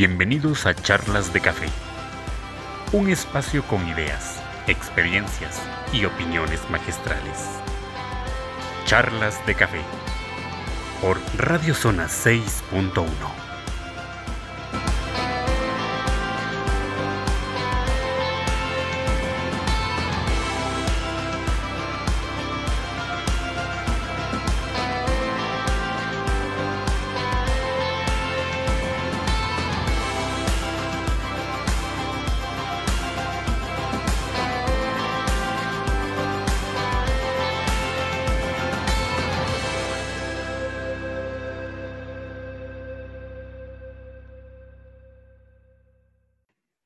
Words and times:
Bienvenidos 0.00 0.64
a 0.64 0.76
Charlas 0.76 1.32
de 1.32 1.40
Café, 1.40 1.66
un 2.92 3.10
espacio 3.10 3.64
con 3.64 3.84
ideas, 3.88 4.40
experiencias 4.68 5.60
y 5.92 6.04
opiniones 6.04 6.60
magistrales. 6.70 7.48
Charlas 8.84 9.44
de 9.44 9.56
Café 9.56 9.80
por 11.02 11.18
Radio 11.36 11.74
Zona 11.74 12.06
6.1. 12.06 13.47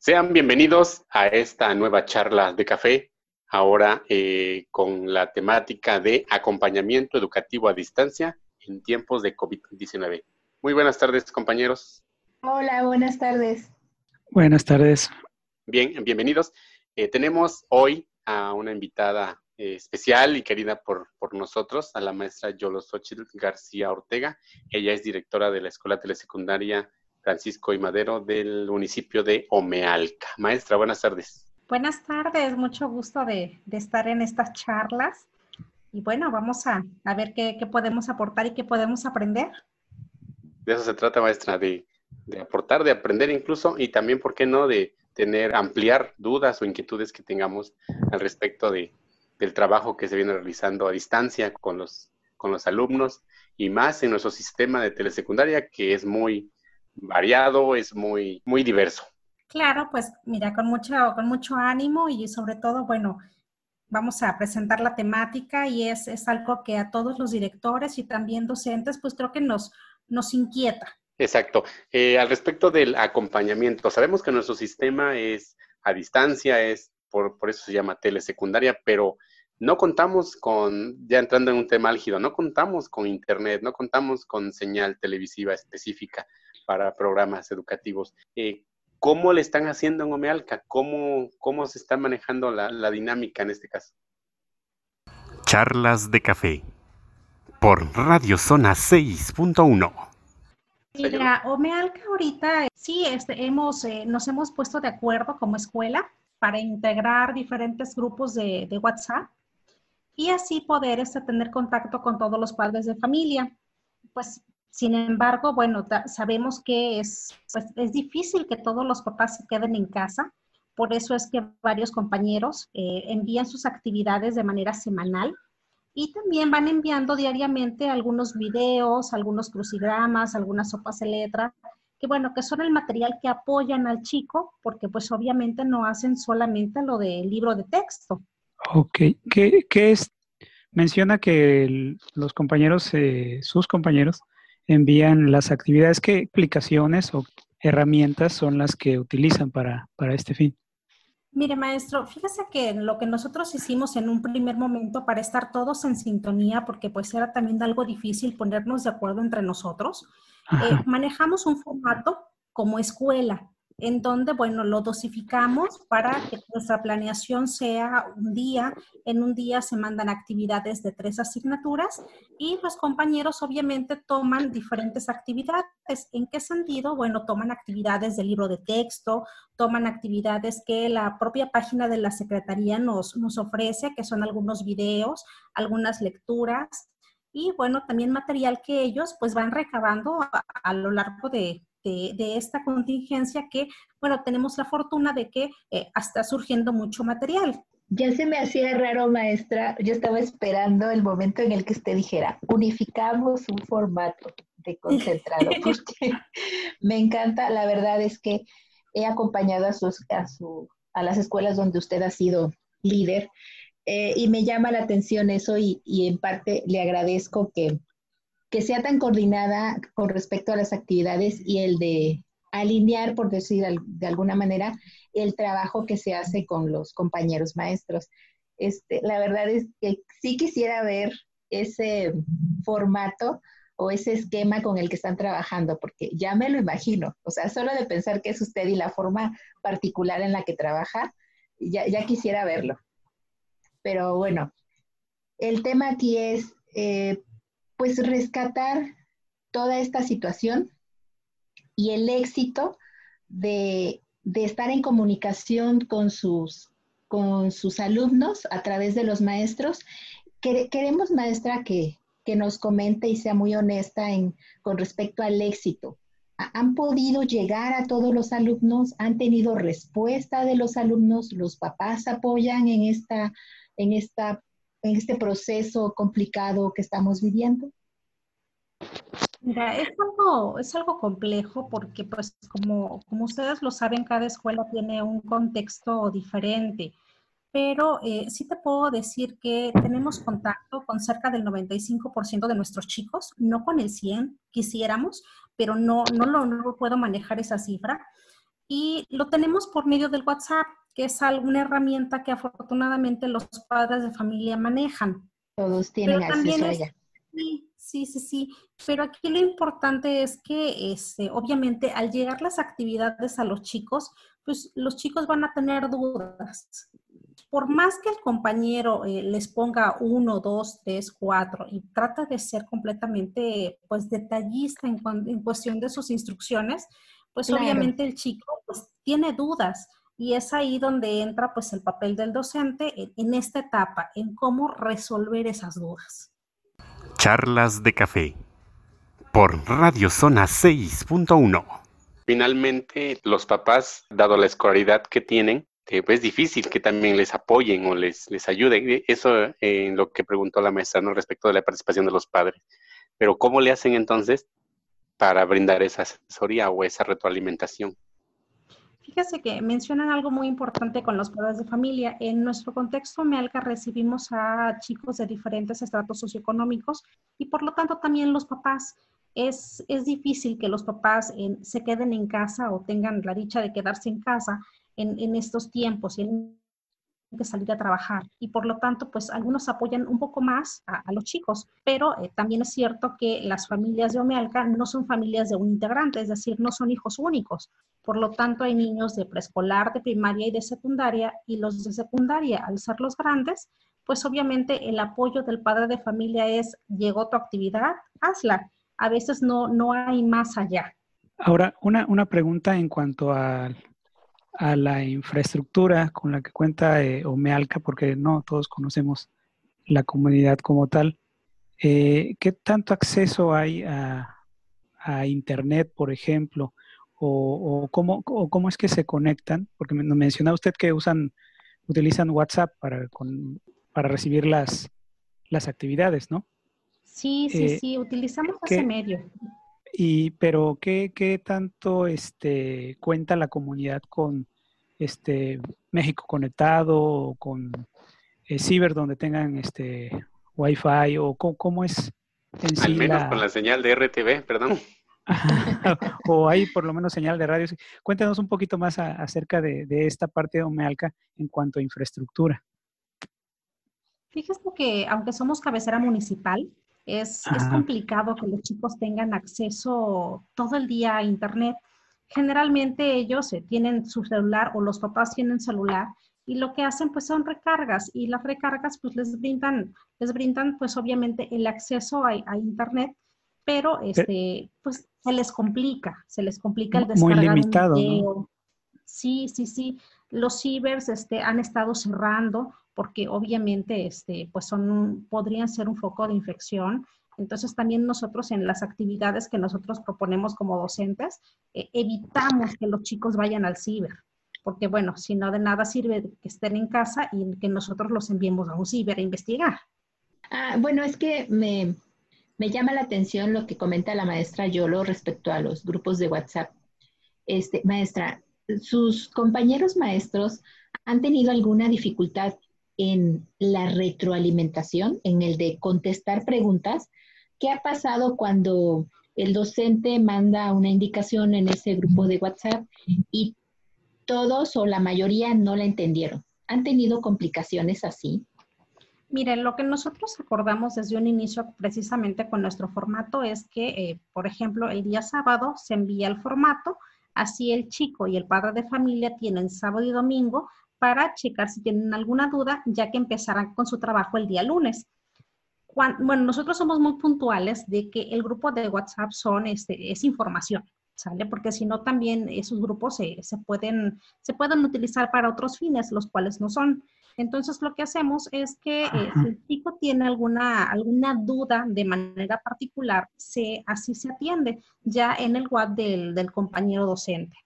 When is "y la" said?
238.68-238.90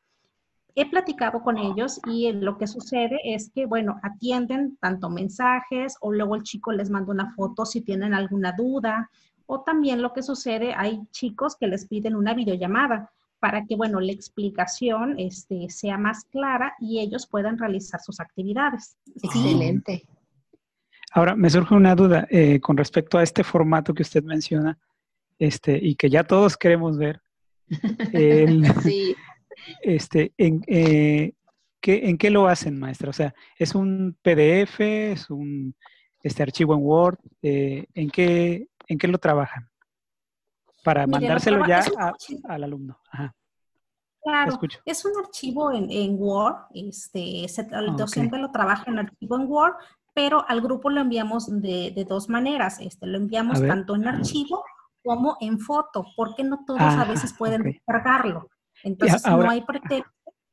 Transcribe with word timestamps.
he 0.77 0.89
platicado 0.89 1.41
con 1.41 1.57
ellos 1.57 1.99
y 2.07 2.31
lo 2.33 2.59
que 2.59 2.67
sucede 2.67 3.19
es 3.25 3.51
que, 3.51 3.65
bueno, 3.65 3.99
atienden 4.03 4.77
tanto 4.77 5.09
mensajes 5.09 5.97
o 6.03 6.13
luego 6.13 6.37
el 6.37 6.43
chico 6.43 6.71
les 6.71 6.91
manda 6.91 7.13
una 7.13 7.35
foto 7.35 7.65
si 7.65 7.81
tienen 7.81 8.13
alguna 8.13 8.53
duda 8.53 9.11
o 9.47 9.63
también 9.63 10.03
lo 10.03 10.13
que 10.13 10.23
sucede, 10.23 10.75
hay 10.75 11.01
chicos 11.13 11.57
que 11.57 11.67
les 11.67 11.87
piden 11.87 12.15
una 12.15 12.35
videollamada 12.35 13.11
para 13.39 13.65
que, 13.65 13.75
bueno, 13.75 14.01
la 14.01 14.13
explicación 14.13 15.19
este, 15.19 15.71
sea 15.71 15.97
más 15.97 16.25
clara 16.25 16.75
y 16.79 17.01
ellos 17.01 17.27
puedan 17.27 17.57
realizar 17.57 18.01
sus 18.01 18.21
actividades. 18.21 18.97
Excelente. 19.23 20.07
Ahora, 21.13 21.37
me 21.37 21.49
surge 21.49 21.75
una 21.75 21.95
duda 21.95 22.27
eh, 22.29 22.61
con 22.61 22.77
respecto 22.77 23.17
a 23.17 23.23
este 23.23 23.45
formato 23.45 23.95
que 23.95 24.03
usted 24.03 24.23
menciona 24.25 24.79
este, 25.39 25.79
y 25.81 25.95
que 25.95 26.11
ya 26.11 26.25
todos 26.25 26.57
queremos 26.57 26.99
ver. 26.99 27.23
sí. 28.83 29.17
Este, 29.83 30.33
en, 30.37 30.63
eh, 30.67 31.33
¿qué, 31.81 32.09
¿En 32.09 32.19
qué 32.19 32.31
lo 32.31 32.47
hacen, 32.47 32.79
maestra? 32.79 33.11
O 33.11 33.13
sea, 33.13 33.35
¿es 33.59 33.75
un 33.75 34.17
PDF? 34.23 34.81
¿Es 34.81 35.31
un 35.31 35.75
este 36.23 36.43
archivo 36.43 36.75
en 36.75 36.81
Word? 36.83 37.19
Eh, 37.43 37.87
¿en, 37.95 38.11
qué, 38.11 38.69
¿En 38.89 38.99
qué 38.99 39.09
lo 39.09 39.19
trabajan? 39.19 39.69
Para 40.83 41.07
mandárselo 41.07 41.67
ya 41.67 41.85
al 42.45 42.65
alumno. 42.65 43.01
Claro, 44.23 44.59
es 44.85 45.05
un 45.05 45.13
archivo 45.25 45.71
en, 45.71 46.17
Word, 46.19 46.57
este, 46.75 47.45
el 47.45 47.91
ah, 47.91 47.95
docente 47.97 48.39
lo 48.39 48.51
trabaja 48.51 48.91
en 48.91 48.99
archivo 48.99 49.37
en 49.37 49.47
Word, 49.49 49.75
pero 50.15 50.45
al 50.49 50.61
grupo 50.61 50.91
lo 50.91 51.01
enviamos 51.01 51.47
de, 51.49 52.07
dos 52.09 52.29
maneras. 52.29 52.81
Este, 52.81 53.07
lo 53.07 53.19
enviamos 53.19 53.61
tanto 53.61 53.95
en 53.95 54.09
archivo 54.09 54.65
como 55.05 55.37
en 55.41 55.61
foto, 55.61 56.05
porque 56.17 56.43
no 56.43 56.65
todos 56.67 56.81
a 56.81 57.05
veces 57.05 57.33
pueden 57.35 57.63
descargarlo. 57.63 58.49
Entonces 58.87 59.27
no 59.27 59.51
hay 59.51 59.63
pretexto. 59.63 60.13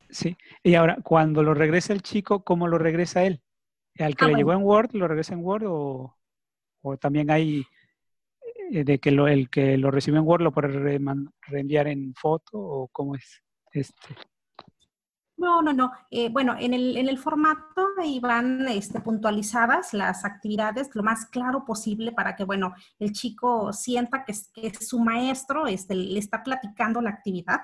Sí, 0.09 0.35
y 0.63 0.75
ahora, 0.75 0.97
cuando 1.03 1.43
lo 1.43 1.53
regresa 1.53 1.93
el 1.93 2.01
chico, 2.01 2.43
¿cómo 2.43 2.67
lo 2.67 2.77
regresa 2.77 3.23
él? 3.23 3.41
¿Al 3.99 4.15
que 4.15 4.25
ah, 4.25 4.27
le 4.29 4.35
llegó 4.35 4.53
en 4.53 4.63
Word, 4.63 4.93
lo 4.93 5.07
regresa 5.07 5.33
en 5.33 5.43
Word 5.43 5.65
o, 5.67 6.17
o 6.81 6.97
también 6.97 7.29
hay 7.29 7.63
eh, 8.71 8.83
de 8.83 8.99
que 8.99 9.11
lo, 9.11 9.27
el 9.27 9.49
que 9.49 9.77
lo 9.77 9.91
recibe 9.91 10.17
en 10.17 10.25
Word 10.25 10.41
lo 10.41 10.51
puede 10.51 10.99
reenviar 11.47 11.87
en 11.87 12.13
foto 12.15 12.57
o 12.57 12.87
cómo 12.87 13.15
es 13.15 13.43
este? 13.71 14.15
No, 15.37 15.61
no, 15.61 15.73
no. 15.73 15.91
Eh, 16.09 16.29
bueno, 16.29 16.55
en 16.59 16.73
el, 16.73 16.97
en 16.97 17.09
el 17.09 17.17
formato 17.19 17.87
ahí 17.99 18.19
van 18.19 18.67
este, 18.67 18.99
puntualizadas 18.99 19.93
las 19.93 20.25
actividades 20.25 20.89
lo 20.93 21.03
más 21.03 21.25
claro 21.27 21.65
posible 21.65 22.11
para 22.11 22.35
que, 22.35 22.43
bueno, 22.45 22.73
el 22.97 23.11
chico 23.11 23.73
sienta 23.73 24.25
que, 24.25 24.33
que 24.53 24.73
su 24.73 24.99
maestro 24.99 25.67
este, 25.67 25.93
le 25.95 26.17
está 26.17 26.43
platicando 26.43 27.01
la 27.01 27.11
actividad 27.11 27.61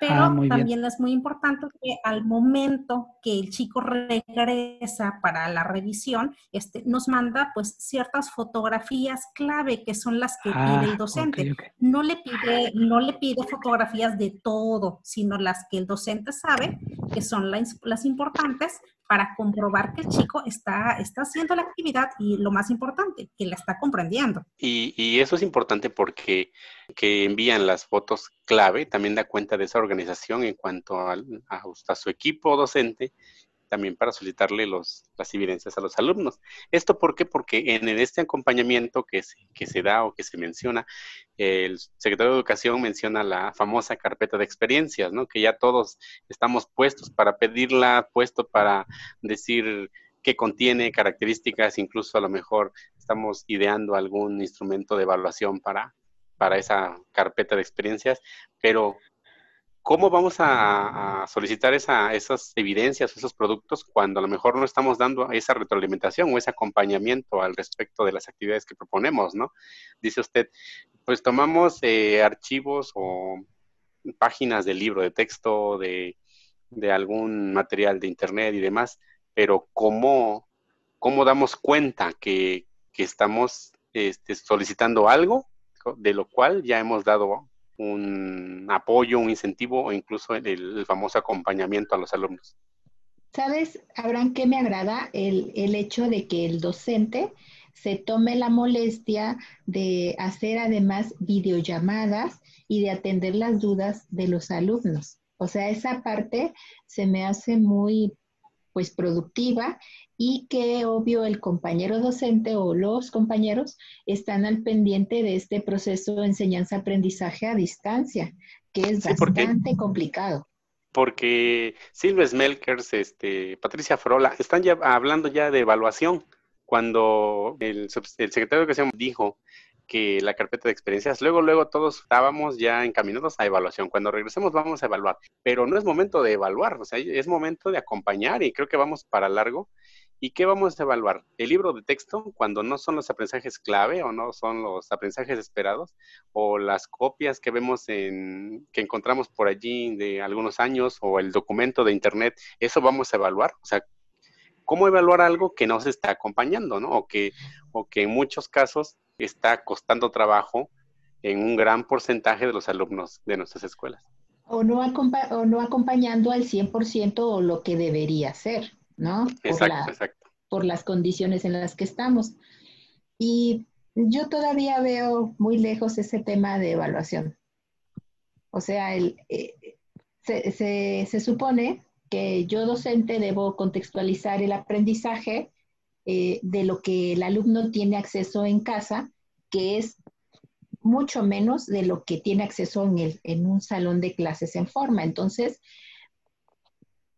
pero 0.00 0.14
ah, 0.14 0.36
también 0.48 0.84
es 0.84 1.00
muy 1.00 1.12
importante 1.12 1.66
que 1.82 1.96
al 2.04 2.24
momento 2.24 3.08
que 3.22 3.38
el 3.38 3.50
chico 3.50 3.80
regresa 3.80 5.18
para 5.22 5.48
la 5.48 5.64
revisión, 5.64 6.34
este, 6.52 6.82
nos 6.86 7.08
manda 7.08 7.50
pues 7.54 7.76
ciertas 7.78 8.30
fotografías 8.30 9.26
clave 9.34 9.84
que 9.84 9.94
son 9.94 10.20
las 10.20 10.38
que 10.42 10.50
pide 10.50 10.84
el 10.84 10.92
ah, 10.92 10.96
docente. 10.98 11.56
No, 11.78 12.02
le 12.02 12.16
pide, 12.16 12.72
no 12.74 13.00
le 13.00 13.14
pide 13.14 13.42
fotografías 13.48 14.18
de 14.18 14.30
todo, 14.30 15.00
sino 15.02 15.38
las 15.38 15.66
que 15.70 15.78
el 15.78 15.86
docente 15.86 16.32
sabe 16.32 16.78
que 17.12 17.22
son 17.22 17.50
las, 17.50 17.78
las 17.82 18.04
importantes 18.04 18.80
para 19.08 19.34
comprobar 19.36 19.94
que 19.94 20.02
el 20.02 20.08
chico 20.08 20.42
está, 20.44 20.98
está 21.00 21.22
haciendo 21.22 21.56
la 21.56 21.62
actividad 21.62 22.10
y 22.18 22.36
lo 22.36 22.50
más 22.50 22.70
importante, 22.70 23.30
que 23.38 23.46
la 23.46 23.56
está 23.56 23.78
comprendiendo. 23.78 24.44
Y, 24.58 25.18
eso 25.18 25.36
es 25.36 25.42
importante 25.42 25.88
porque 25.88 26.52
que 26.94 27.24
envían 27.24 27.66
las 27.66 27.86
fotos 27.86 28.30
clave 28.44 28.84
también 28.86 29.14
da 29.14 29.24
cuenta 29.24 29.56
de 29.56 29.64
esa 29.64 29.78
organización 29.78 30.44
en 30.44 30.54
cuanto 30.54 30.98
a, 30.98 31.16
a, 31.48 31.94
su 31.94 32.10
equipo 32.10 32.56
docente 32.56 33.14
también 33.68 33.96
para 33.96 34.12
solicitarle 34.12 34.66
los, 34.66 35.04
las 35.16 35.32
evidencias 35.34 35.76
a 35.76 35.80
los 35.80 35.98
alumnos. 35.98 36.40
¿Esto 36.70 36.98
por 36.98 37.14
qué? 37.14 37.26
Porque 37.26 37.74
en, 37.74 37.88
este 37.88 38.20
acompañamiento 38.20 39.04
que 39.04 39.22
se, 39.22 39.36
que 39.54 39.66
se 39.66 39.82
da 39.82 40.04
o 40.04 40.14
que 40.14 40.24
se 40.24 40.36
menciona, 40.38 40.86
el 41.36 41.78
secretario 41.96 42.32
de 42.32 42.38
Educación 42.38 42.80
menciona 42.80 43.22
la 43.22 43.52
famosa 43.52 43.96
carpeta 43.96 44.38
de 44.38 44.44
experiencias, 44.44 45.12
¿no? 45.12 45.26
Que 45.26 45.40
ya 45.40 45.58
todos 45.58 45.98
estamos 46.28 46.66
puestos 46.66 47.10
para 47.10 47.38
pedirla, 47.38 48.08
puesto 48.12 48.48
para 48.48 48.86
decir 49.22 49.90
qué 50.22 50.36
contiene, 50.36 50.92
características, 50.92 51.78
incluso 51.78 52.18
a 52.18 52.20
lo 52.20 52.28
mejor 52.28 52.72
estamos 52.96 53.44
ideando 53.46 53.94
algún 53.94 54.40
instrumento 54.40 54.96
de 54.96 55.04
evaluación 55.04 55.60
para, 55.60 55.94
para 56.36 56.58
esa 56.58 56.98
carpeta 57.12 57.56
de 57.56 57.62
experiencias, 57.62 58.20
pero 58.60 58.96
¿cómo 59.88 60.10
vamos 60.10 60.36
a, 60.38 61.24
solicitar 61.28 61.72
esas 61.72 62.52
evidencias, 62.56 63.16
esos 63.16 63.32
productos, 63.32 63.84
cuando 63.84 64.20
a 64.20 64.22
lo 64.22 64.28
mejor 64.28 64.54
no 64.54 64.66
estamos 64.66 64.98
dando 64.98 65.32
esa 65.32 65.54
retroalimentación 65.54 66.30
o 66.30 66.36
ese 66.36 66.50
acompañamiento 66.50 67.40
al 67.40 67.56
respecto 67.56 68.04
de 68.04 68.12
las 68.12 68.28
actividades 68.28 68.66
que 68.66 68.74
proponemos, 68.74 69.34
¿no? 69.34 69.50
Dice 70.02 70.20
usted, 70.20 70.50
pues 71.06 71.22
tomamos 71.22 71.78
eh, 71.80 72.22
archivos 72.22 72.92
o 72.94 73.40
páginas 74.18 74.66
del 74.66 74.78
libro, 74.78 75.00
de 75.00 75.10
texto, 75.10 75.78
de, 75.78 76.18
algún 76.92 77.54
material 77.54 77.98
de 77.98 78.08
internet 78.08 78.54
y 78.56 78.60
demás, 78.60 79.00
pero 79.32 79.70
¿cómo, 79.72 80.50
cómo 80.98 81.24
damos 81.24 81.56
cuenta 81.56 82.12
que, 82.12 82.66
estamos 82.92 83.72
este, 83.94 84.34
solicitando 84.34 85.08
algo 85.08 85.46
de 85.96 86.12
lo 86.12 86.28
cual 86.28 86.62
ya 86.62 86.78
hemos 86.78 87.04
dado 87.04 87.48
un 87.78 88.66
apoyo, 88.70 89.18
un 89.18 89.30
incentivo 89.30 89.84
o 89.84 89.92
incluso 89.92 90.34
el, 90.34 90.84
famoso 90.84 91.18
acompañamiento 91.18 91.94
a 91.94 91.98
los 91.98 92.12
alumnos. 92.12 92.56
¿Sabes, 93.32 93.80
Abraham, 93.96 94.34
qué 94.34 94.46
me 94.46 94.58
agrada? 94.58 95.10
El, 95.12 95.52
el 95.54 95.74
hecho 95.74 96.08
de 96.08 96.26
que 96.26 96.44
el 96.44 96.60
docente 96.60 97.32
se 97.72 97.96
tome 97.96 98.36
la 98.36 98.48
molestia 98.48 99.38
de 99.66 100.16
hacer 100.18 100.58
además 100.58 101.14
videollamadas 101.20 102.40
y 102.66 102.82
de 102.82 102.90
atender 102.90 103.34
las 103.34 103.60
dudas 103.60 104.06
de 104.10 104.28
los 104.28 104.50
alumnos. 104.50 105.18
O 105.36 105.46
sea, 105.46 105.70
esa 105.70 106.02
parte 106.02 106.52
se 106.86 107.06
me 107.06 107.24
hace 107.24 107.56
muy 107.56 108.12
pues 108.78 108.94
productiva 108.94 109.76
y 110.16 110.46
que 110.48 110.86
obvio 110.86 111.24
el 111.24 111.40
compañero 111.40 111.98
docente 111.98 112.54
o 112.54 112.76
los 112.76 113.10
compañeros 113.10 113.76
están 114.06 114.46
al 114.46 114.62
pendiente 114.62 115.24
de 115.24 115.34
este 115.34 115.60
proceso 115.60 116.14
de 116.14 116.26
enseñanza-aprendizaje 116.26 117.48
a 117.48 117.56
distancia, 117.56 118.32
que 118.72 118.82
es 118.82 119.02
bastante 119.02 119.76
complicado. 119.76 120.46
Porque 120.92 121.74
Silvia 121.90 122.28
Smelkers, 122.28 122.94
este, 122.94 123.56
Patricia 123.56 123.96
Frola, 123.96 124.32
están 124.38 124.62
ya 124.62 124.78
hablando 124.80 125.26
ya 125.26 125.50
de 125.50 125.58
evaluación. 125.58 126.24
Cuando 126.64 127.56
el, 127.58 127.88
el 127.88 127.90
secretario 127.90 128.48
de 128.48 128.62
Educación 128.62 128.92
dijo 128.94 129.38
que 129.88 130.20
la 130.20 130.34
carpeta 130.34 130.68
de 130.68 130.72
experiencias, 130.72 131.20
luego, 131.22 131.42
luego 131.42 131.68
todos 131.68 132.00
estábamos 132.00 132.58
ya 132.58 132.84
encaminados 132.84 133.34
a 133.38 133.46
evaluación. 133.46 133.88
Cuando 133.88 134.10
regresemos 134.12 134.52
vamos 134.52 134.82
a 134.82 134.86
evaluar, 134.86 135.18
pero 135.42 135.66
no 135.66 135.76
es 135.78 135.84
momento 135.84 136.22
de 136.22 136.32
evaluar, 136.32 136.78
o 136.80 136.84
sea, 136.84 136.98
es 136.98 137.26
momento 137.26 137.70
de 137.70 137.78
acompañar 137.78 138.42
y 138.42 138.52
creo 138.52 138.68
que 138.68 138.76
vamos 138.76 139.04
para 139.04 139.28
largo. 139.28 139.68
¿Y 140.20 140.30
qué 140.30 140.46
vamos 140.46 140.78
a 140.78 140.82
evaluar? 140.82 141.24
El 141.36 141.48
libro 141.48 141.72
de 141.72 141.82
texto, 141.82 142.32
cuando 142.34 142.64
no 142.64 142.76
son 142.76 142.96
los 142.96 143.08
aprendizajes 143.08 143.58
clave 143.60 144.02
o 144.02 144.10
no 144.10 144.32
son 144.32 144.64
los 144.64 144.90
aprendizajes 144.90 145.38
esperados, 145.38 145.94
o 146.32 146.58
las 146.58 146.88
copias 146.88 147.38
que 147.38 147.52
vemos 147.52 147.88
en, 147.88 148.66
que 148.72 148.80
encontramos 148.80 149.28
por 149.28 149.46
allí 149.46 149.96
de 149.96 150.20
algunos 150.20 150.58
años, 150.58 150.98
o 151.02 151.20
el 151.20 151.30
documento 151.30 151.84
de 151.84 151.92
internet, 151.92 152.34
eso 152.58 152.80
vamos 152.80 153.12
a 153.14 153.16
evaluar. 153.16 153.52
O 153.62 153.66
sea, 153.66 153.84
¿cómo 154.68 154.86
evaluar 154.86 155.22
algo 155.22 155.54
que 155.54 155.66
no 155.66 155.80
se 155.80 155.88
está 155.88 156.10
acompañando, 156.10 156.78
¿no? 156.78 156.90
O 156.90 157.06
que, 157.06 157.32
o 157.72 157.86
que 157.86 158.02
en 158.02 158.10
muchos 158.10 158.50
casos 158.50 158.98
está 159.16 159.64
costando 159.64 160.10
trabajo 160.10 160.68
en 161.22 161.42
un 161.42 161.56
gran 161.56 161.84
porcentaje 161.84 162.46
de 162.46 162.52
los 162.52 162.68
alumnos 162.68 163.22
de 163.24 163.38
nuestras 163.38 163.64
escuelas. 163.64 164.04
O 164.44 164.62
no, 164.62 164.80
o 164.80 165.46
no 165.46 165.60
acompañando 165.62 166.32
al 166.32 166.42
100% 166.42 167.18
o 167.20 167.40
lo 167.40 167.62
que 167.62 167.76
debería 167.76 168.34
ser, 168.34 168.76
¿no? 168.98 169.26
Exacto, 169.42 169.90
exacto. 169.90 170.30
Por 170.50 170.66
las 170.66 170.84
condiciones 170.84 171.46
en 171.46 171.54
las 171.54 171.74
que 171.74 171.84
estamos. 171.84 172.34
Y 173.16 173.66
yo 173.94 174.28
todavía 174.28 174.80
veo 174.80 175.34
muy 175.38 175.56
lejos 175.56 175.96
ese 175.96 176.18
tema 176.18 176.58
de 176.58 176.72
evaluación. 176.72 177.38
O 178.50 178.60
sea, 178.60 178.94
el, 178.94 179.16
eh, 179.30 179.78
se, 180.20 180.52
se, 180.52 181.08
se, 181.10 181.20
supone 181.20 181.87
que 182.08 182.46
yo 182.46 182.66
docente 182.66 183.18
debo 183.18 183.56
contextualizar 183.56 184.42
el 184.42 184.52
aprendizaje 184.52 185.50
eh, 186.04 186.40
de 186.42 186.64
lo 186.64 186.80
que 186.80 187.12
el 187.12 187.22
alumno 187.22 187.70
tiene 187.70 187.96
acceso 187.96 188.44
en 188.44 188.60
casa, 188.60 189.10
que 189.50 189.78
es 189.78 189.96
mucho 190.80 191.22
menos 191.22 191.66
de 191.66 191.82
lo 191.82 192.04
que 192.04 192.18
tiene 192.18 192.44
acceso 192.44 192.84
en, 192.84 192.98
el, 192.98 193.20
en 193.24 193.46
un 193.46 193.60
salón 193.60 194.00
de 194.00 194.14
clases 194.14 194.56
en 194.56 194.66
forma. 194.66 195.04
Entonces, 195.04 195.60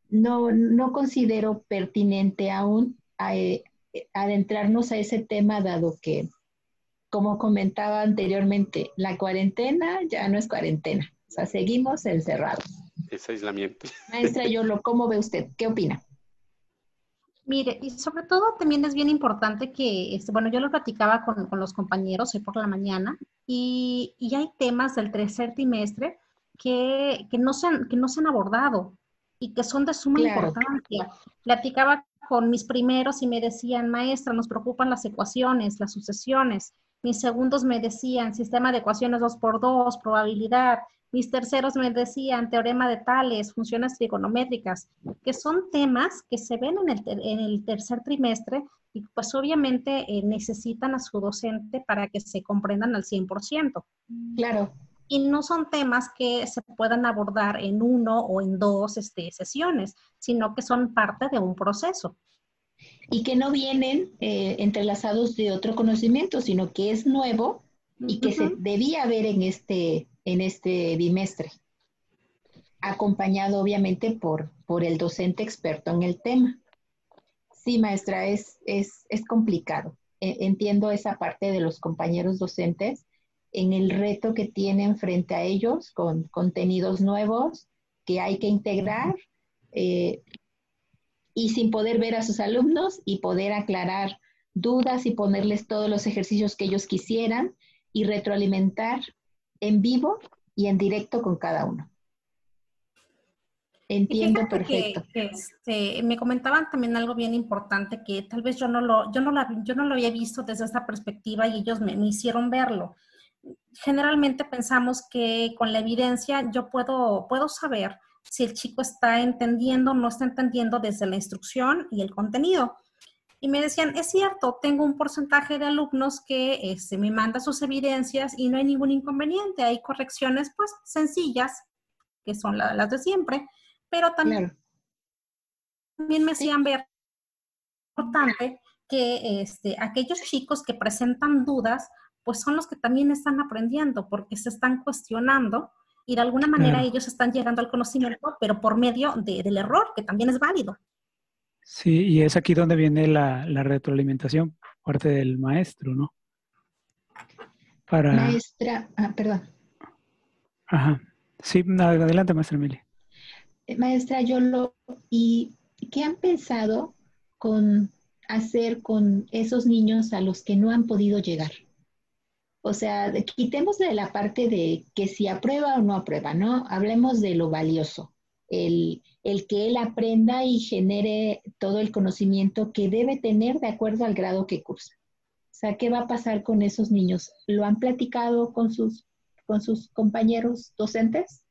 no, 0.09 0.51
no 0.51 0.93
considero 0.93 1.63
pertinente 1.69 2.51
aún 2.51 2.99
eh, 3.33 3.63
adentrarnos 4.13 4.93
a 4.93 4.97
ese 4.97 5.21
tema, 5.21 5.61
dado 5.61 5.97
que, 6.03 6.29
como 7.11 7.39
comentaba 7.39 8.03
anteriormente, 8.03 8.91
la 8.97 9.19
cuarentena 9.19 10.01
ya 10.09 10.29
no 10.29 10.39
es 10.39 10.49
cuarentena, 10.49 11.13
o 11.29 11.33
sea, 11.33 11.47
seguimos 11.47 12.07
encerrados. 12.07 12.80
Es 13.11 13.29
aislamiento. 13.29 13.89
Maestra 14.11 14.47
Yolo, 14.47 14.81
¿cómo 14.83 15.09
ve 15.09 15.19
usted? 15.19 15.49
¿Qué 15.57 15.67
opina? 15.67 16.01
Mire, 17.45 17.81
y 17.83 17.91
sobre 17.91 18.23
todo 18.25 18.55
también 18.59 18.85
es 18.85 18.95
bien 18.95 19.09
importante 19.09 19.73
que, 19.73 20.15
este, 20.15 20.31
bueno, 20.31 20.51
yo 20.51 20.61
lo 20.61 20.71
platicaba 20.71 21.25
con, 21.25 21.47
con, 21.47 21.59
los 21.59 21.73
compañeros 21.73 22.35
hoy 22.35 22.41
por 22.41 22.55
la 22.57 22.69
mañana 22.69 23.19
y, 23.47 24.15
y 24.19 24.37
hay 24.37 24.51
temas 24.57 24.95
del 24.95 25.11
tercer 25.11 25.55
trimestre 25.55 26.21
que, 26.57 27.27
que, 27.29 27.39
no 27.39 27.53
se 27.53 27.67
han, 27.67 27.89
que 27.89 27.97
no 27.97 28.07
se 28.07 28.21
han 28.21 28.29
abordado 28.29 28.95
y 29.41 29.53
que 29.55 29.65
son 29.65 29.85
de 29.85 29.95
suma 29.95 30.21
importancia. 30.21 31.11
Platicaba 31.43 32.07
con 32.29 32.51
mis 32.51 32.63
primeros 32.63 33.23
y 33.23 33.27
me 33.27 33.41
decían, 33.41 33.89
maestra, 33.89 34.33
nos 34.33 34.47
preocupan 34.47 34.91
las 34.91 35.05
ecuaciones, 35.05 35.81
las 35.81 35.93
sucesiones. 35.93 36.75
Mis 37.03 37.19
segundos 37.19 37.65
me 37.65 37.81
decían, 37.81 38.35
sistema 38.35 38.71
de 38.71 38.79
ecuaciones 38.79 39.21
2 39.21 39.37
por 39.39 39.59
2 39.59 39.99
probabilidad. 39.99 40.81
Mis 41.13 41.31
terceros 41.31 41.75
me 41.75 41.91
decían 41.91 42.51
teorema 42.51 42.89
de 42.89 42.99
tales, 42.99 43.53
funciones 43.53 43.99
trigonométricas, 43.99 44.89
que 45.25 45.33
son 45.33 45.71
temas 45.73 46.23
que 46.31 46.39
se 46.39 46.57
ven 46.57 46.77
en 46.79 46.91
el, 46.91 47.03
en 47.07 47.41
el 47.41 47.65
tercer 47.65 48.01
trimestre 48.05 48.63
y 48.93 49.03
pues 49.15 49.35
obviamente 49.35 50.05
eh, 50.09 50.23
necesitan 50.23 50.95
a 50.95 50.99
su 50.99 51.21
docente 51.21 51.83
para 51.87 52.09
que 52.09 52.21
se 52.21 52.43
comprendan 52.43 52.95
al 52.95 53.05
100%. 53.05 53.85
Claro. 54.37 54.73
Y 55.09 55.21
no 55.21 55.43
son 55.43 55.71
temas 55.71 56.11
que 56.17 56.47
se 56.47 56.63
puedan 56.63 57.05
abordar 57.07 57.61
en 57.61 57.83
uno 57.83 58.21
o 58.21 58.41
en 58.41 58.59
dos 58.59 58.97
este, 58.97 59.31
sesiones, 59.33 59.97
sino 60.19 60.55
que 60.55 60.63
son 60.63 60.95
parte 60.95 61.29
de 61.31 61.39
un 61.39 61.55
proceso. 61.55 62.17
Y 63.11 63.23
que 63.25 63.37
no 63.37 63.51
vienen 63.51 64.13
eh, 64.21 64.57
entrelazados 64.61 65.37
de 65.37 65.53
otro 65.53 65.75
conocimiento, 65.75 66.41
sino 66.41 66.73
que 66.73 66.93
es 66.93 67.07
nuevo 67.07 67.63
y 67.99 68.21
que 68.21 68.33
se 68.33 68.55
debía 68.57 69.05
ver 69.07 69.27
en 69.27 69.43
este 69.43 70.09
en 70.33 70.41
este 70.41 70.97
bimestre, 70.97 71.51
acompañado 72.81 73.61
obviamente 73.61 74.13
por, 74.13 74.51
por 74.67 74.85
el 74.85 74.99
docente 74.99 75.43
experto 75.43 75.91
en 75.91 76.03
el 76.03 76.21
tema. 76.21 76.59
Sí, 77.53 77.79
maestra, 77.79 78.27
es, 78.27 78.59
es, 78.65 79.05
es 79.09 79.25
complicado. 79.25 79.97
E, 80.21 80.47
entiendo 80.47 80.91
esa 80.91 81.19
parte 81.19 81.53
de 81.53 81.61
los 81.61 81.81
compañeros 81.81 82.39
docentes 82.39 83.07
en 83.53 83.73
el 83.73 83.91
reto 83.91 84.35
que 84.35 84.47
tienen 84.47 84.97
frente 84.97 85.35
a 85.35 85.43
ellos 85.43 85.91
con 85.91 86.25
contenidos 86.25 87.01
nuevos 87.01 87.69
que 88.05 88.21
hay 88.21 88.39
que 88.39 88.47
integrar 88.47 89.17
eh, 89.73 90.23
y 91.35 91.51
sin 91.51 91.71
poder 91.71 91.99
ver 91.99 92.15
a 92.15 92.23
sus 92.23 92.41
alumnos 92.41 93.01
y 93.05 93.19
poder 93.19 93.53
aclarar 93.53 94.19
dudas 94.55 95.07
y 95.07 95.13
ponerles 95.13 95.67
todos 95.67 95.89
los 95.89 96.07
ejercicios 96.07 96.57
que 96.57 96.65
ellos 96.65 96.87
quisieran 96.87 97.55
y 97.93 98.05
retroalimentar 98.05 99.01
en 99.61 99.83
vivo 99.83 100.19
y 100.55 100.67
en 100.67 100.79
directo 100.79 101.23
con 101.23 101.37
cada 101.37 101.65
uno. 101.65 101.91
Entiendo 103.89 104.49
perfecto. 104.49 105.03
Este, 105.15 106.01
me 106.05 106.17
comentaban 106.17 106.71
también 106.71 106.97
algo 106.97 107.17
bien 107.17 107.35
importante 107.35 108.03
que 108.07 108.23
tal 108.23 108.41
vez 108.41 108.57
yo 108.57 108.69
no 108.69 108.81
lo, 108.81 109.11
yo 109.13 109.21
no 109.21 109.33
yo 109.65 109.75
no 109.75 109.85
lo 109.85 109.95
había 109.95 110.11
visto 110.11 110.45
desde 110.45 110.65
esta 110.65 110.87
perspectiva 110.87 111.49
y 111.49 111.59
ellos 111.59 111.81
me, 111.81 111.93
hicieron 112.07 112.51
verlo. 112.51 112.95
Generalmente 113.73 114.45
pensamos 114.45 115.03
que 115.11 115.55
con 115.59 115.73
la 115.73 115.81
evidencia 115.81 116.49
yo 116.53 116.71
puedo, 116.71 117.27
puedo 117.29 117.49
saber 117.49 117.99
si 118.23 118.45
el 118.45 118.55
chico 118.55 118.81
está 118.81 119.21
entendiendo 119.21 119.91
o 119.91 119.95
no 119.95 120.07
está 120.07 120.25
entendiendo 120.25 120.79
desde 120.79 121.07
la 121.07 121.17
instrucción 121.17 121.89
y 121.91 122.03
el 122.03 122.15
contenido 122.15 122.77
y 123.43 123.49
me 123.49 123.63
decían, 123.63 123.97
es 123.97 124.11
cierto, 124.11 124.59
tengo 124.61 124.85
un 124.85 124.99
porcentaje 124.99 125.59
de 125.59 125.65
alumnos 125.65 126.21
que 126.21 126.73
este, 126.73 126.99
me 126.99 127.11
manda 127.11 127.41
sus 127.41 127.63
evidencias 127.63 128.35
y 128.37 128.51
no 128.51 128.59
hay 128.59 128.65
ningún 128.65 128.91
inconveniente, 128.91 129.63
hay 129.63 129.81
correcciones 129.81 130.53
pues 130.55 130.71
sencillas, 130.85 131.63
que 132.25 132.35
son 132.35 132.59
las 132.59 132.91
de 132.91 132.99
siempre, 132.99 133.49
pero 133.89 134.13
también, 134.13 134.59
también 135.97 136.25
me 136.25 136.33
hacían 136.33 136.63
ver 136.63 136.87
importante 137.97 138.61
que 138.87 139.41
este, 139.41 139.75
aquellos 139.79 140.21
chicos 140.21 140.63
que 140.63 140.75
presentan 140.75 141.47
dudas, 141.47 141.89
pues 142.23 142.41
son 142.41 142.57
los 142.57 142.67
que 142.67 142.77
también 142.77 143.11
están 143.11 143.41
aprendiendo 143.41 144.09
porque 144.09 144.37
se 144.37 144.51
están 144.51 144.83
cuestionando 144.85 145.73
y 146.05 146.17
de 146.17 146.21
alguna 146.21 146.47
manera 146.47 146.83
ellos 146.83 147.07
están 147.07 147.33
llegando 147.33 147.63
al 147.63 147.71
conocimiento, 147.71 148.37
pero 148.39 148.61
por 148.61 148.77
medio 148.77 149.15
del 149.17 149.57
error, 149.57 149.93
que 149.95 150.03
también 150.03 150.29
es 150.29 150.39
válido. 150.39 150.77
Sí, 151.73 152.03
y 152.03 152.23
es 152.23 152.35
aquí 152.35 152.53
donde 152.53 152.75
viene 152.75 153.07
la, 153.07 153.45
retroalimentación, 153.63 154.57
parte 154.83 155.09
del 155.09 155.39
maestro, 155.39 155.95
¿no? 155.95 156.13
Para... 157.89 158.13
Maestra, 158.13 158.91
ah, 158.97 159.15
perdón. 159.17 159.49
Ajá. 160.67 161.01
Sí, 161.39 161.65
adelante, 161.79 162.35
maestra 162.35 162.57
Emilia. 162.57 162.85
Eh, 163.69 163.77
maestra 163.77 164.21
Yolo, 164.21 164.75
¿y 165.11 165.55
qué 165.93 166.03
han 166.03 166.17
pensado 166.17 166.97
con 167.39 167.93
hacer 168.27 168.83
con 168.83 169.29
esos 169.31 169.65
niños 169.65 170.13
a 170.13 170.21
los 170.21 170.43
que 170.43 170.57
no 170.57 170.73
han 170.73 170.89
podido 170.89 171.21
llegar? 171.21 171.53
O 172.63 172.75
sea, 172.75 173.13
quitemos 173.37 173.79
de 173.79 173.95
la 173.95 174.13
parte 174.13 174.49
de 174.49 174.87
que 174.93 175.07
si 175.07 175.29
aprueba 175.29 175.77
o 175.77 175.83
no 175.83 175.95
aprueba, 175.95 176.35
¿no? 176.35 176.67
Hablemos 176.69 177.21
de 177.21 177.37
lo 177.37 177.49
valioso 177.49 178.13
el, 178.51 179.03
que 179.49 179.69
él 179.69 179.77
aprenda 179.77 180.45
y 180.45 180.59
genere 180.59 181.43
todo 181.59 181.79
el 181.79 181.93
conocimiento 181.93 182.73
que 182.73 182.89
debe 182.89 183.17
tener 183.17 183.61
de 183.61 183.69
acuerdo 183.69 184.05
al 184.05 184.15
grado 184.15 184.47
que 184.47 184.63
cursa. 184.63 184.95
O 185.45 185.55
sea, 185.61 185.77
¿qué 185.77 185.89
va 185.89 186.01
a 186.01 186.07
pasar 186.07 186.43
con 186.43 186.63
esos 186.63 186.91
niños? 186.91 187.33
¿Lo 187.47 187.65
han 187.65 187.79
platicado 187.79 188.53
con 188.53 188.73
sus, 188.73 189.07
con 189.47 189.61
sus 189.61 189.89
compañeros 189.91 190.73
docentes? 190.77 191.45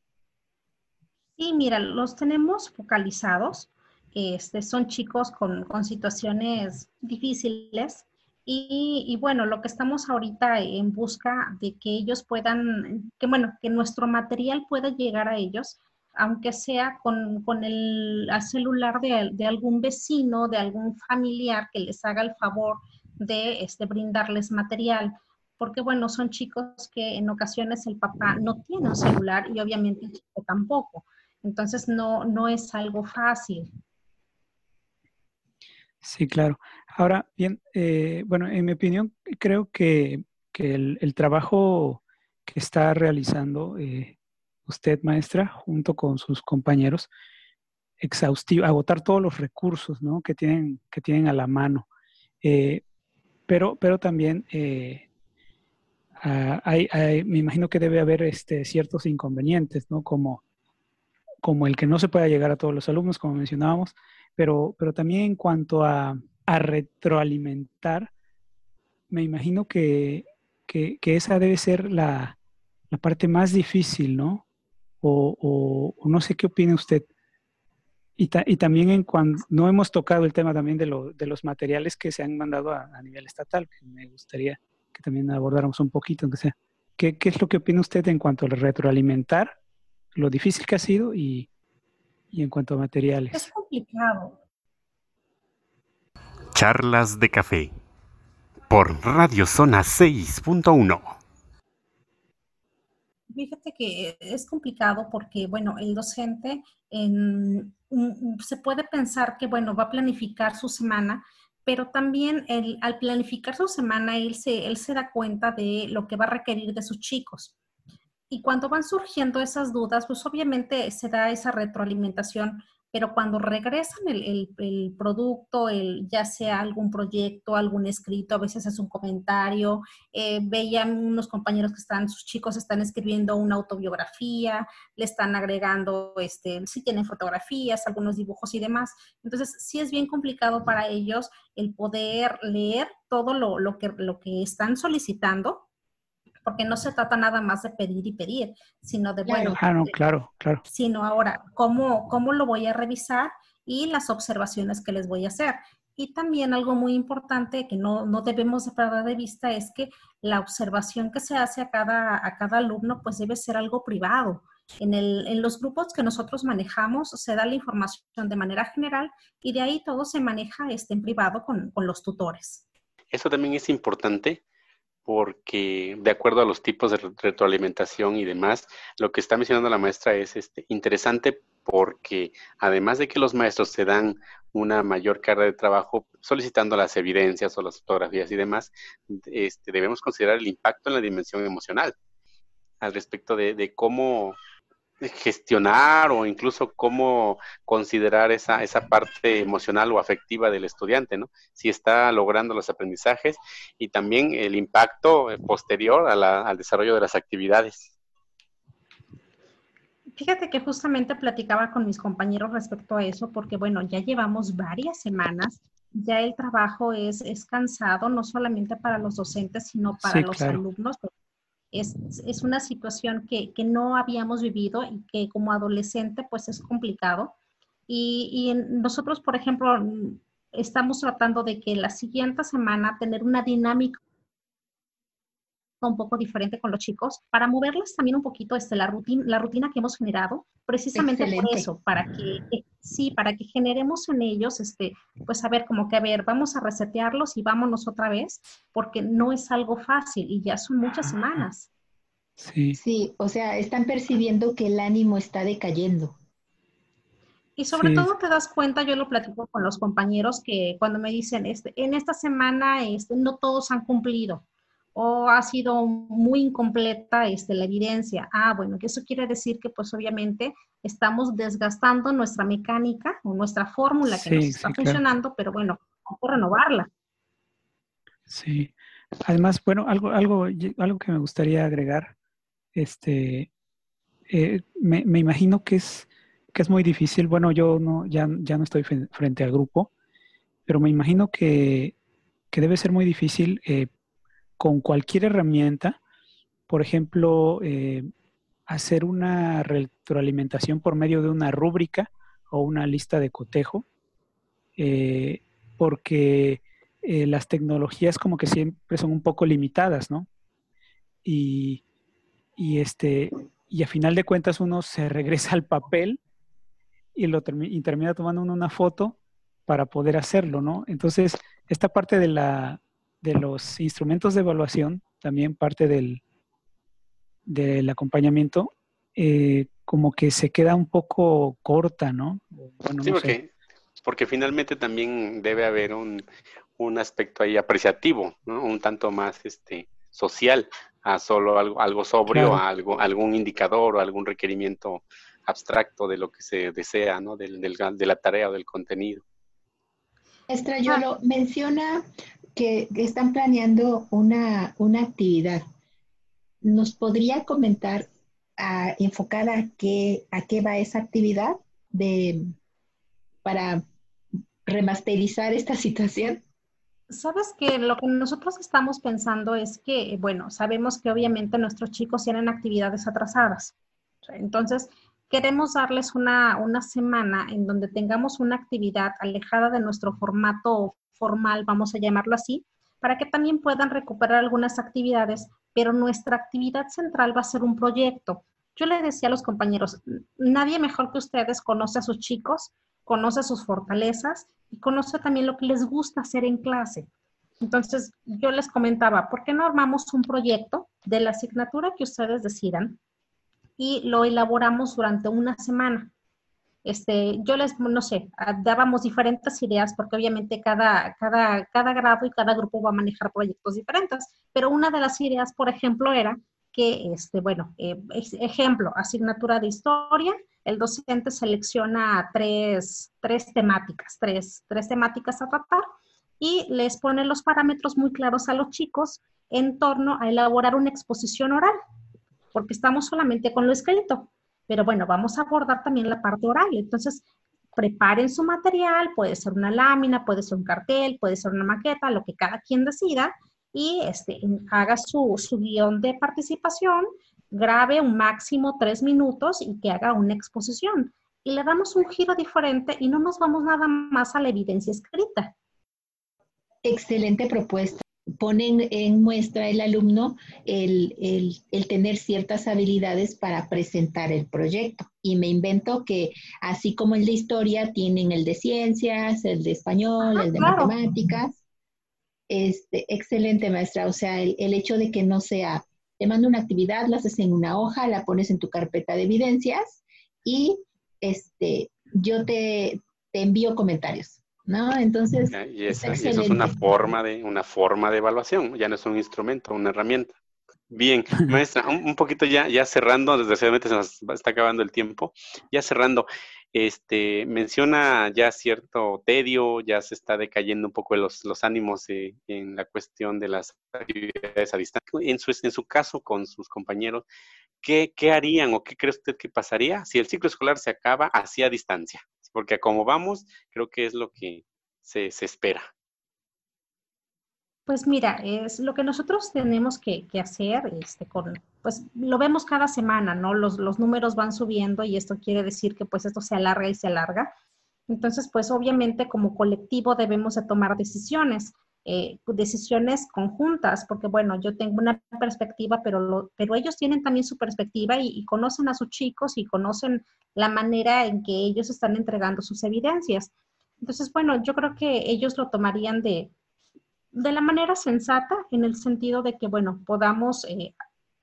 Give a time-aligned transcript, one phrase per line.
[1.38, 3.69] Sí, mira, los tenemos focalizados.
[4.13, 8.05] Este, son chicos con, situaciones difíciles
[8.43, 13.53] y, y, bueno, lo que estamos ahorita en busca de que ellos puedan, que bueno,
[13.62, 15.79] que nuestro material pueda llegar a ellos
[16.19, 22.36] aunque sea con, el celular de, algún vecino, de algún familiar que les haga el
[22.36, 22.77] favor
[23.15, 25.13] de este, brindarles material.
[25.58, 30.05] Porque bueno, son chicos que en ocasiones el papá no tiene un celular y obviamente
[30.05, 31.05] el chico tampoco.
[31.41, 33.71] Entonces no, no es algo fácil.
[36.01, 36.60] Sí, claro.
[36.97, 42.03] Ahora, bien, eh, bueno, en mi opinión, creo que, el, trabajo
[42.43, 44.18] que está realizando eh,
[44.69, 47.10] usted, maestra, junto con sus compañeros,
[47.97, 50.21] exhaustivo, agotar todos los recursos ¿no?
[50.21, 51.88] que, tienen, que tienen a la mano.
[52.41, 52.84] Eh,
[53.45, 55.10] pero, pero también eh,
[56.23, 60.03] me imagino que debe haber este, ciertos inconvenientes, ¿no?
[60.03, 60.43] Como,
[61.41, 63.95] como el que no se pueda llegar a todos los alumnos, como mencionábamos,
[64.36, 68.12] pero, pero también en cuanto a, a retroalimentar,
[69.10, 70.25] me imagino que,
[70.65, 72.38] que, que, esa debe ser la,
[72.89, 74.45] la parte más difícil, ¿no?
[75.01, 77.03] O, no sé qué opina usted.
[78.15, 81.45] Y, y, también en cuando no hemos tocado el tema también de, lo, de los
[81.45, 84.59] materiales que se han mandado a, nivel estatal, que me gustaría
[84.91, 86.57] que también abordáramos un poquito, aunque sea.
[86.97, 89.59] ¿Qué, ¿Qué, es lo que opina usted en cuanto a retroalimentar,
[90.15, 91.49] lo difícil que ha sido y,
[92.29, 93.33] y en cuanto a materiales?
[93.33, 94.38] Es complicado.
[96.53, 97.71] Charlas de café
[98.67, 101.18] por Radio Zona 6.1.
[103.39, 109.89] Fíjate que es complicado porque, bueno, el docente se puede pensar que, bueno, va a
[109.89, 111.23] planificar su semana,
[111.63, 112.45] pero también
[112.82, 116.32] al planificar su semana, él se, él se da cuenta de lo que va a
[116.32, 117.58] requerir de sus chicos.
[118.28, 124.08] Y cuando van surgiendo esas dudas, pues obviamente se da esa retroalimentación pero cuando regresan
[124.08, 129.82] el, el, producto, el, ya sea algún proyecto, algún escrito, a veces es un comentario,
[130.12, 136.13] eh, veían unos compañeros que están, sus chicos están escribiendo una autobiografía, le están agregando,
[136.17, 138.91] este, si tienen fotografías, algunos dibujos y demás.
[139.23, 144.19] Entonces, sí es bien complicado para ellos el poder leer todo lo, lo, que, lo
[144.19, 145.68] que están solicitando
[146.43, 150.34] porque no se trata nada más de pedir y pedir, sino de, bueno, claro, claro,
[150.38, 150.62] claro.
[150.65, 153.32] Sino ahora, ¿cómo, ¿cómo lo voy a revisar?
[153.65, 155.56] Y las observaciones que les voy a hacer.
[155.95, 159.89] Y también algo muy importante que no, no debemos de perder de vista es que
[160.21, 164.43] la observación que se hace a cada, a cada alumno pues debe ser algo privado.
[164.80, 169.12] En, el, en, los grupos que nosotros manejamos se da la información de manera general
[169.41, 172.65] y de ahí todo se maneja este, en privado con, con los tutores.
[173.10, 174.45] Eso también es importante
[175.03, 179.77] porque de acuerdo a los tipos de retroalimentación y demás, lo que está mencionando la
[179.77, 184.15] maestra es este, interesante porque además de que los maestros se dan
[184.51, 188.71] una mayor carga de trabajo solicitando las evidencias o las fotografías y demás,
[189.25, 191.93] este, debemos considerar el impacto en la dimensión emocional
[192.79, 194.35] al respecto de cómo
[195.01, 201.29] gestionar o incluso cómo considerar esa, esa parte emocional o afectiva del estudiante, ¿no?
[201.53, 203.38] Si está logrando los aprendizajes
[203.77, 207.95] y también el impacto eh, posterior al desarrollo de las actividades.
[210.15, 214.99] Fíjate que justamente platicaba con mis compañeros respecto a eso, porque bueno, ya llevamos varias
[214.99, 215.62] semanas,
[215.93, 220.97] ya el trabajo es, es cansado, no solamente para los docentes, sino para los alumnos,
[221.71, 226.62] es, es una situación que, que, no habíamos vivido y que como adolescente pues es
[226.62, 227.36] complicado.
[227.88, 229.75] Y, y, nosotros, por ejemplo,
[230.51, 233.99] estamos tratando de que la siguiente semana tener una dinámica
[235.88, 239.39] un poco diferente con los chicos para moverles también un poquito este, la, rutina, la
[239.39, 242.39] rutina que hemos generado, precisamente por eso, para que,
[242.80, 244.94] sí, para que generemos en ellos, este,
[245.26, 248.42] pues a ver, como que a ver, vamos a resetearlos y vámonos otra vez,
[248.74, 251.72] porque no es algo fácil y ya son muchas ah, semanas.
[252.36, 252.76] Sí.
[252.76, 256.15] Sí, o sea, están percibiendo que el ánimo está decayendo.
[257.56, 261.12] Y sobre todo te das cuenta, yo lo platico con los compañeros que cuando me
[261.12, 264.46] dicen, este, en esta semana este, no todos han cumplido
[265.01, 268.27] o ha sido muy incompleta este, la evidencia.
[268.33, 273.65] Ah, bueno, que eso quiere decir que pues obviamente estamos desgastando nuestra mecánica o nuestra
[273.65, 276.89] fórmula que nos está funcionando, pero bueno, hay que renovarla.
[278.25, 278.75] Sí.
[279.25, 282.17] Además, bueno, algo, algo, algo que me gustaría agregar,
[282.73, 283.53] este,
[284.29, 286.09] eh, me, me, imagino que es,
[286.53, 287.27] que es muy difícil.
[287.27, 289.93] Bueno, yo no, ya, ya no estoy frente al grupo,
[290.65, 291.95] pero me imagino que,
[292.49, 293.88] que debe ser muy difícil eh,
[294.60, 296.02] con cualquier herramienta,
[296.67, 298.04] por ejemplo, eh,
[298.65, 302.12] hacer una retroalimentación por medio de una rúbrica
[302.52, 303.86] o una lista de cotejo,
[304.76, 305.43] eh,
[305.78, 306.62] porque
[307.02, 310.28] eh, las tecnologías como que siempre son un poco limitadas, ¿no?
[311.24, 311.86] Y,
[312.58, 313.32] este,
[313.69, 316.19] y a final de cuentas uno se regresa al papel
[317.15, 319.17] y, lo y termina tomando una foto
[319.63, 320.84] para poder hacerlo, ¿no?
[320.88, 321.38] Entonces,
[321.69, 322.82] esta parte de la,
[323.21, 326.23] de los instrumentos de evaluación, también parte del,
[327.43, 328.73] del acompañamiento,
[329.15, 332.39] eh, como que se queda un poco corta, ¿no?
[333.01, 333.51] sí, porque,
[334.03, 336.23] porque, finalmente también debe haber un,
[336.97, 338.63] aspecto ahí apreciativo, ¿no?
[338.63, 340.69] Un tanto más este social
[341.01, 345.03] a solo algo, algo sobrio, a algo, algún indicador o algún requerimiento
[345.45, 347.36] abstracto de lo que se desea, ¿no?
[347.36, 349.23] Del, de la tarea o del contenido.
[350.47, 352.03] Estrayolo, menciona
[352.60, 355.62] que están planeando una, actividad.
[356.60, 358.08] ¿Nos podría comentar
[358.58, 361.56] a, enfocar a qué, a qué va esa actividad
[361.89, 362.48] de,
[363.43, 363.84] para
[364.65, 366.43] remasterizar esta situación?
[367.10, 372.26] Sabes que lo que nosotros estamos pensando es que, bueno, sabemos que obviamente nuestros chicos
[372.26, 373.78] tienen actividades atrasadas.
[374.28, 374.89] Entonces,
[375.30, 381.65] queremos darles una, una semana en donde tengamos una actividad alejada de nuestro formato formal,
[381.65, 382.65] vamos a llamarlo así,
[382.99, 387.75] para que también puedan recuperar algunas actividades, pero nuestra actividad central va a ser un
[387.75, 388.43] proyecto.
[388.75, 390.01] Yo le decía a los compañeros,
[390.38, 392.71] nadie mejor que ustedes conoce a sus chicos,
[393.03, 397.08] conoce sus fortalezas y conoce también lo que les gusta hacer en clase.
[397.60, 402.41] Entonces, yo les comentaba, ¿por qué no armamos un proyecto de la asignatura que ustedes
[402.41, 402.97] decidan?
[403.79, 406.12] y lo elaboramos durante una semana.
[406.89, 408.32] Este, yo les, no sé,
[408.63, 413.32] dábamos diferentes ideas porque obviamente cada, cada, cada grado y cada grupo va a manejar
[413.32, 416.39] proyectos diferentes, pero una de las ideas, por ejemplo, era
[416.73, 417.95] que, este, bueno, eh,
[418.39, 420.34] ejemplo, asignatura de historia,
[420.65, 425.84] el docente selecciona tres, tres temáticas, tres, tres temáticas a tratar
[426.39, 429.21] y les pone los parámetros muy claros a los chicos
[429.52, 431.75] en torno a elaborar una exposición oral,
[432.52, 434.32] porque estamos solamente con lo escrito.
[434.69, 436.67] Pero bueno, vamos a abordar también la parte oral.
[436.73, 437.23] Entonces,
[437.75, 442.12] preparen su material, puede ser una lámina, puede ser un cartel, puede ser una maqueta,
[442.12, 443.34] lo que cada quien decida,
[443.73, 447.03] y este, haga su, su guion de participación,
[447.49, 451.15] grabe un máximo tres minutos y que haga una exposición.
[451.43, 454.91] Y le damos un giro diferente y no nos vamos nada más a la evidencia
[454.91, 455.55] escrita.
[456.84, 458.03] Excelente propuesta
[458.38, 465.06] ponen en muestra el alumno el, tener ciertas habilidades para presentar el proyecto.
[465.22, 469.72] Y me invento que así como el de historia, tienen el de ciencias, el de
[469.72, 471.63] español, el de matemáticas.
[472.48, 474.08] Este, excelente maestra.
[474.08, 475.86] O sea, el, hecho de que no sea,
[476.18, 479.24] te mando una actividad, la haces en una hoja, la pones en tu carpeta de
[479.24, 480.04] evidencias
[480.44, 480.78] y
[481.22, 483.02] este, yo te
[483.34, 484.38] envío comentarios.
[484.69, 484.95] ¿No?
[484.95, 489.17] Entonces, y, eso es una forma de una forma de evaluación, ya no es un
[489.17, 490.36] instrumento, una herramienta.
[490.88, 495.34] Bien, maestra, un, poquito ya, ya cerrando, desgraciadamente se nos está acabando el tiempo,
[495.71, 496.27] ya cerrando,
[496.71, 502.36] este, menciona ya cierto tedio, ya se está decayendo un poco los, los ánimos eh,
[502.47, 505.19] en la cuestión de las actividades a distancia.
[505.21, 507.23] En su, en su caso con sus compañeros,
[507.82, 511.25] ¿qué, ¿qué harían o qué cree usted que pasaría si el ciclo escolar se acaba
[511.34, 512.21] así a distancia?
[512.51, 514.65] Porque como vamos, creo que es lo que
[515.01, 515.81] se, espera.
[517.85, 522.88] Pues mira, es lo que nosotros tenemos que, hacer, este, con, pues lo vemos cada
[522.88, 523.53] semana, ¿no?
[523.53, 526.95] Los, los, números van subiendo y esto quiere decir que pues esto se alarga y
[526.95, 527.53] se alarga.
[528.07, 531.73] Entonces, pues obviamente como colectivo debemos de tomar decisiones.
[532.05, 537.57] Eh, decisiones conjuntas, porque bueno, yo tengo una perspectiva, pero, pero ellos tienen también su
[537.57, 540.25] perspectiva y, conocen a sus chicos y conocen
[540.60, 543.52] la manera en que ellos están entregando sus evidencias.
[544.02, 546.52] Entonces, bueno, yo creo que ellos lo tomarían de,
[547.32, 550.93] de la manera sensata, en el sentido de que, bueno, podamos eh,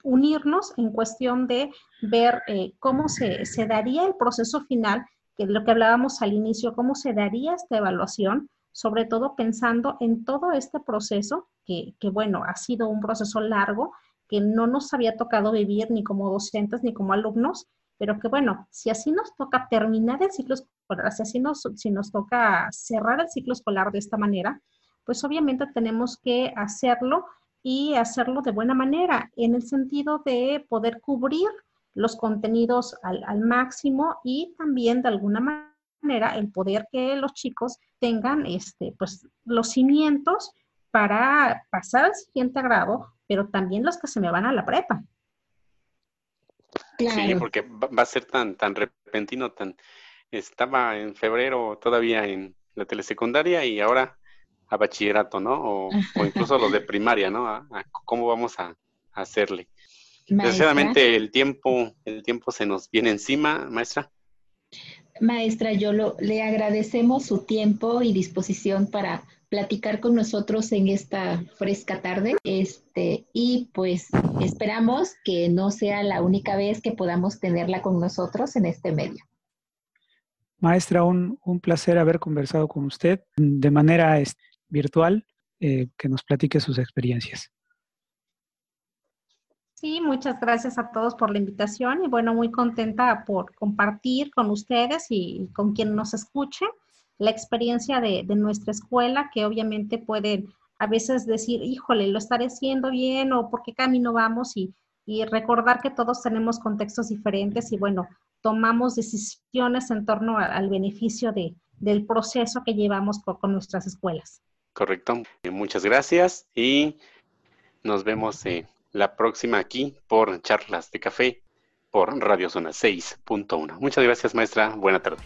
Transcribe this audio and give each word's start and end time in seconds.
unirnos 0.02 0.74
en 0.76 0.92
cuestión 0.92 1.46
de 1.46 1.70
ver 2.02 2.42
eh, 2.46 2.74
cómo 2.78 3.08
se, 3.08 3.46
se 3.46 3.66
daría 3.66 4.06
el 4.06 4.16
proceso 4.16 4.60
final, 4.66 5.06
que 5.34 5.44
es 5.44 5.48
lo 5.48 5.64
que 5.64 5.70
hablábamos 5.70 6.20
al 6.20 6.34
inicio, 6.34 6.74
cómo 6.74 6.94
se 6.94 7.14
daría 7.14 7.54
esta 7.54 7.78
evaluación, 7.78 8.50
sobre 8.72 9.06
todo 9.06 9.34
pensando 9.34 9.96
en 10.00 10.26
todo 10.26 10.52
este 10.52 10.78
proceso, 10.80 11.48
que, 11.64 12.10
bueno, 12.12 12.42
ha 12.44 12.54
sido 12.54 12.88
un 12.88 13.00
proceso 13.00 13.40
largo, 13.40 13.92
que 14.28 14.40
no 14.42 14.66
nos 14.66 14.92
había 14.92 15.16
tocado 15.16 15.52
vivir 15.52 15.90
ni 15.90 16.04
como 16.04 16.30
docentes 16.30 16.82
ni 16.82 16.92
como 16.92 17.14
alumnos, 17.14 17.66
pero 17.98 18.18
que 18.18 18.28
bueno, 18.28 18.66
si 18.70 18.90
así 18.90 19.10
nos 19.10 19.34
toca 19.36 19.68
terminar 19.68 20.22
el 20.22 20.30
ciclo 20.30 20.54
escolar, 20.54 21.12
si 21.12 21.22
así 21.22 21.40
nos, 21.40 21.66
si 21.76 21.90
nos 21.90 22.10
toca 22.12 22.68
cerrar 22.70 23.20
el 23.20 23.28
ciclo 23.28 23.52
escolar 23.52 23.90
de 23.92 23.98
esta 23.98 24.16
manera, 24.16 24.60
pues 25.04 25.22
obviamente 25.24 25.66
tenemos 25.72 26.16
que 26.18 26.52
hacerlo 26.56 27.26
y 27.62 27.94
hacerlo 27.94 28.42
de 28.42 28.52
buena 28.52 28.74
manera, 28.74 29.30
en 29.36 29.54
el 29.54 29.62
sentido 29.62 30.22
de 30.24 30.64
poder 30.68 31.00
cubrir 31.00 31.48
los 31.94 32.16
contenidos 32.16 32.94
al, 33.02 33.24
al 33.24 33.40
máximo 33.40 34.16
y 34.22 34.54
también 34.58 35.02
de 35.02 35.08
alguna 35.08 35.40
manera 35.40 36.36
el 36.36 36.50
poder 36.52 36.86
que 36.92 37.16
los 37.16 37.32
chicos 37.32 37.78
tengan 37.98 38.46
este, 38.46 38.94
pues, 38.98 39.26
los 39.44 39.70
cimientos 39.70 40.52
para 40.90 41.66
pasar 41.70 42.06
al 42.06 42.14
siguiente 42.14 42.62
grado, 42.62 43.12
pero 43.26 43.48
también 43.48 43.84
los 43.84 43.98
que 43.98 44.06
se 44.06 44.20
me 44.20 44.30
van 44.30 44.46
a 44.46 44.52
la 44.52 44.64
prepa. 44.64 45.02
Sí, 46.98 47.34
porque 47.38 47.62
va 47.62 48.02
a 48.02 48.06
ser 48.06 48.24
tan, 48.24 48.56
tan 48.56 48.74
repentino, 48.74 49.52
tan 49.52 49.76
estaba 50.30 50.98
en 50.98 51.14
febrero 51.14 51.78
todavía 51.80 52.26
en 52.26 52.54
la 52.74 52.84
telesecundaria 52.84 53.64
y 53.64 53.80
ahora 53.80 54.18
a 54.68 54.76
bachillerato, 54.76 55.40
¿no? 55.40 55.54
O, 55.54 55.90
incluso 56.26 56.58
los 56.58 56.72
de 56.72 56.80
primaria, 56.80 57.30
¿no? 57.30 57.68
cómo 58.04 58.26
vamos 58.26 58.58
a, 58.58 58.76
hacerle. 59.12 59.68
Desgraciadamente 60.28 61.16
el 61.16 61.30
tiempo, 61.30 61.94
el 62.04 62.22
tiempo 62.22 62.52
se 62.52 62.66
nos 62.66 62.90
viene 62.90 63.08
encima, 63.08 63.66
maestra. 63.70 64.10
Maestra 65.20 65.72
Yolo, 65.72 66.16
le 66.20 66.42
agradecemos 66.42 67.24
su 67.24 67.46
tiempo 67.46 68.02
y 68.02 68.12
disposición 68.12 68.90
para 68.90 69.22
platicar 69.48 70.00
con 70.00 70.14
nosotros 70.14 70.72
en 70.72 70.88
esta 70.88 71.42
fresca 71.56 72.02
tarde. 72.02 72.36
Este, 72.44 73.26
y 73.32 73.70
pues 73.72 74.08
esperamos 74.40 75.14
que 75.24 75.48
no 75.48 75.70
sea 75.70 76.02
la 76.02 76.22
única 76.22 76.56
vez 76.56 76.80
que 76.80 76.92
podamos 76.92 77.40
tenerla 77.40 77.82
con 77.82 78.00
nosotros 78.00 78.56
en 78.56 78.66
este 78.66 78.92
medio. 78.92 79.24
Maestra, 80.58 81.04
un, 81.04 81.38
placer 81.62 81.98
haber 81.98 82.18
conversado 82.18 82.66
con 82.66 82.86
usted 82.86 83.20
de 83.36 83.70
manera 83.70 84.18
virtual, 84.68 85.26
eh, 85.60 85.88
que 85.96 86.08
nos 86.08 86.22
platique 86.22 86.60
sus 86.60 86.78
experiencias. 86.78 87.50
Sí, 89.74 90.00
muchas 90.00 90.40
gracias 90.40 90.78
a 90.78 90.90
todos 90.90 91.14
por 91.14 91.30
la 91.30 91.38
invitación 91.38 92.02
y 92.02 92.08
bueno, 92.08 92.32
muy 92.34 92.50
contenta 92.50 93.24
por 93.26 93.54
compartir 93.54 94.30
con 94.30 94.50
ustedes 94.50 95.06
y 95.10 95.50
con 95.52 95.74
quien 95.74 95.94
nos 95.94 96.14
escuche 96.14 96.64
la 97.18 97.30
experiencia 97.30 98.00
de, 98.00 98.24
nuestra 98.24 98.72
escuela, 98.72 99.30
que 99.32 99.44
obviamente 99.44 99.98
pueden 99.98 100.46
a 100.78 100.86
veces 100.86 101.26
decir, 101.26 101.62
híjole, 101.62 102.08
lo 102.08 102.18
estaré 102.18 102.46
haciendo 102.46 102.90
bien 102.90 103.32
o 103.32 103.50
por 103.50 103.62
qué 103.62 103.72
camino 103.74 104.12
vamos 104.12 104.56
y, 104.56 104.74
recordar 105.30 105.80
que 105.80 105.90
todos 105.90 106.20
tenemos 106.20 106.58
contextos 106.58 107.10
diferentes 107.10 107.70
y 107.70 107.78
bueno, 107.78 108.08
tomamos 108.40 108.96
decisiones 108.96 109.88
en 109.92 110.04
torno 110.04 110.36
al 110.36 110.68
beneficio 110.68 111.30
de, 111.30 111.54
del 111.78 112.04
proceso 112.04 112.62
que 112.64 112.74
llevamos 112.74 113.20
con, 113.22 113.52
nuestras 113.52 113.86
escuelas. 113.86 114.42
Correcto. 114.72 115.22
Muchas 115.48 115.84
gracias 115.84 116.48
y 116.56 116.98
nos 117.84 118.02
vemos. 118.02 118.44
Eh, 118.46 118.66
la 118.96 119.14
próxima 119.14 119.58
aquí 119.58 119.94
por 120.08 120.40
Charlas 120.42 120.90
de 120.90 121.00
Café 121.00 121.42
por 121.90 122.18
Radio 122.18 122.48
Zona 122.48 122.70
6.1. 122.70 123.78
Muchas 123.78 124.02
gracias, 124.02 124.34
maestra. 124.34 124.70
Buena 124.70 125.00
tarde. 125.00 125.22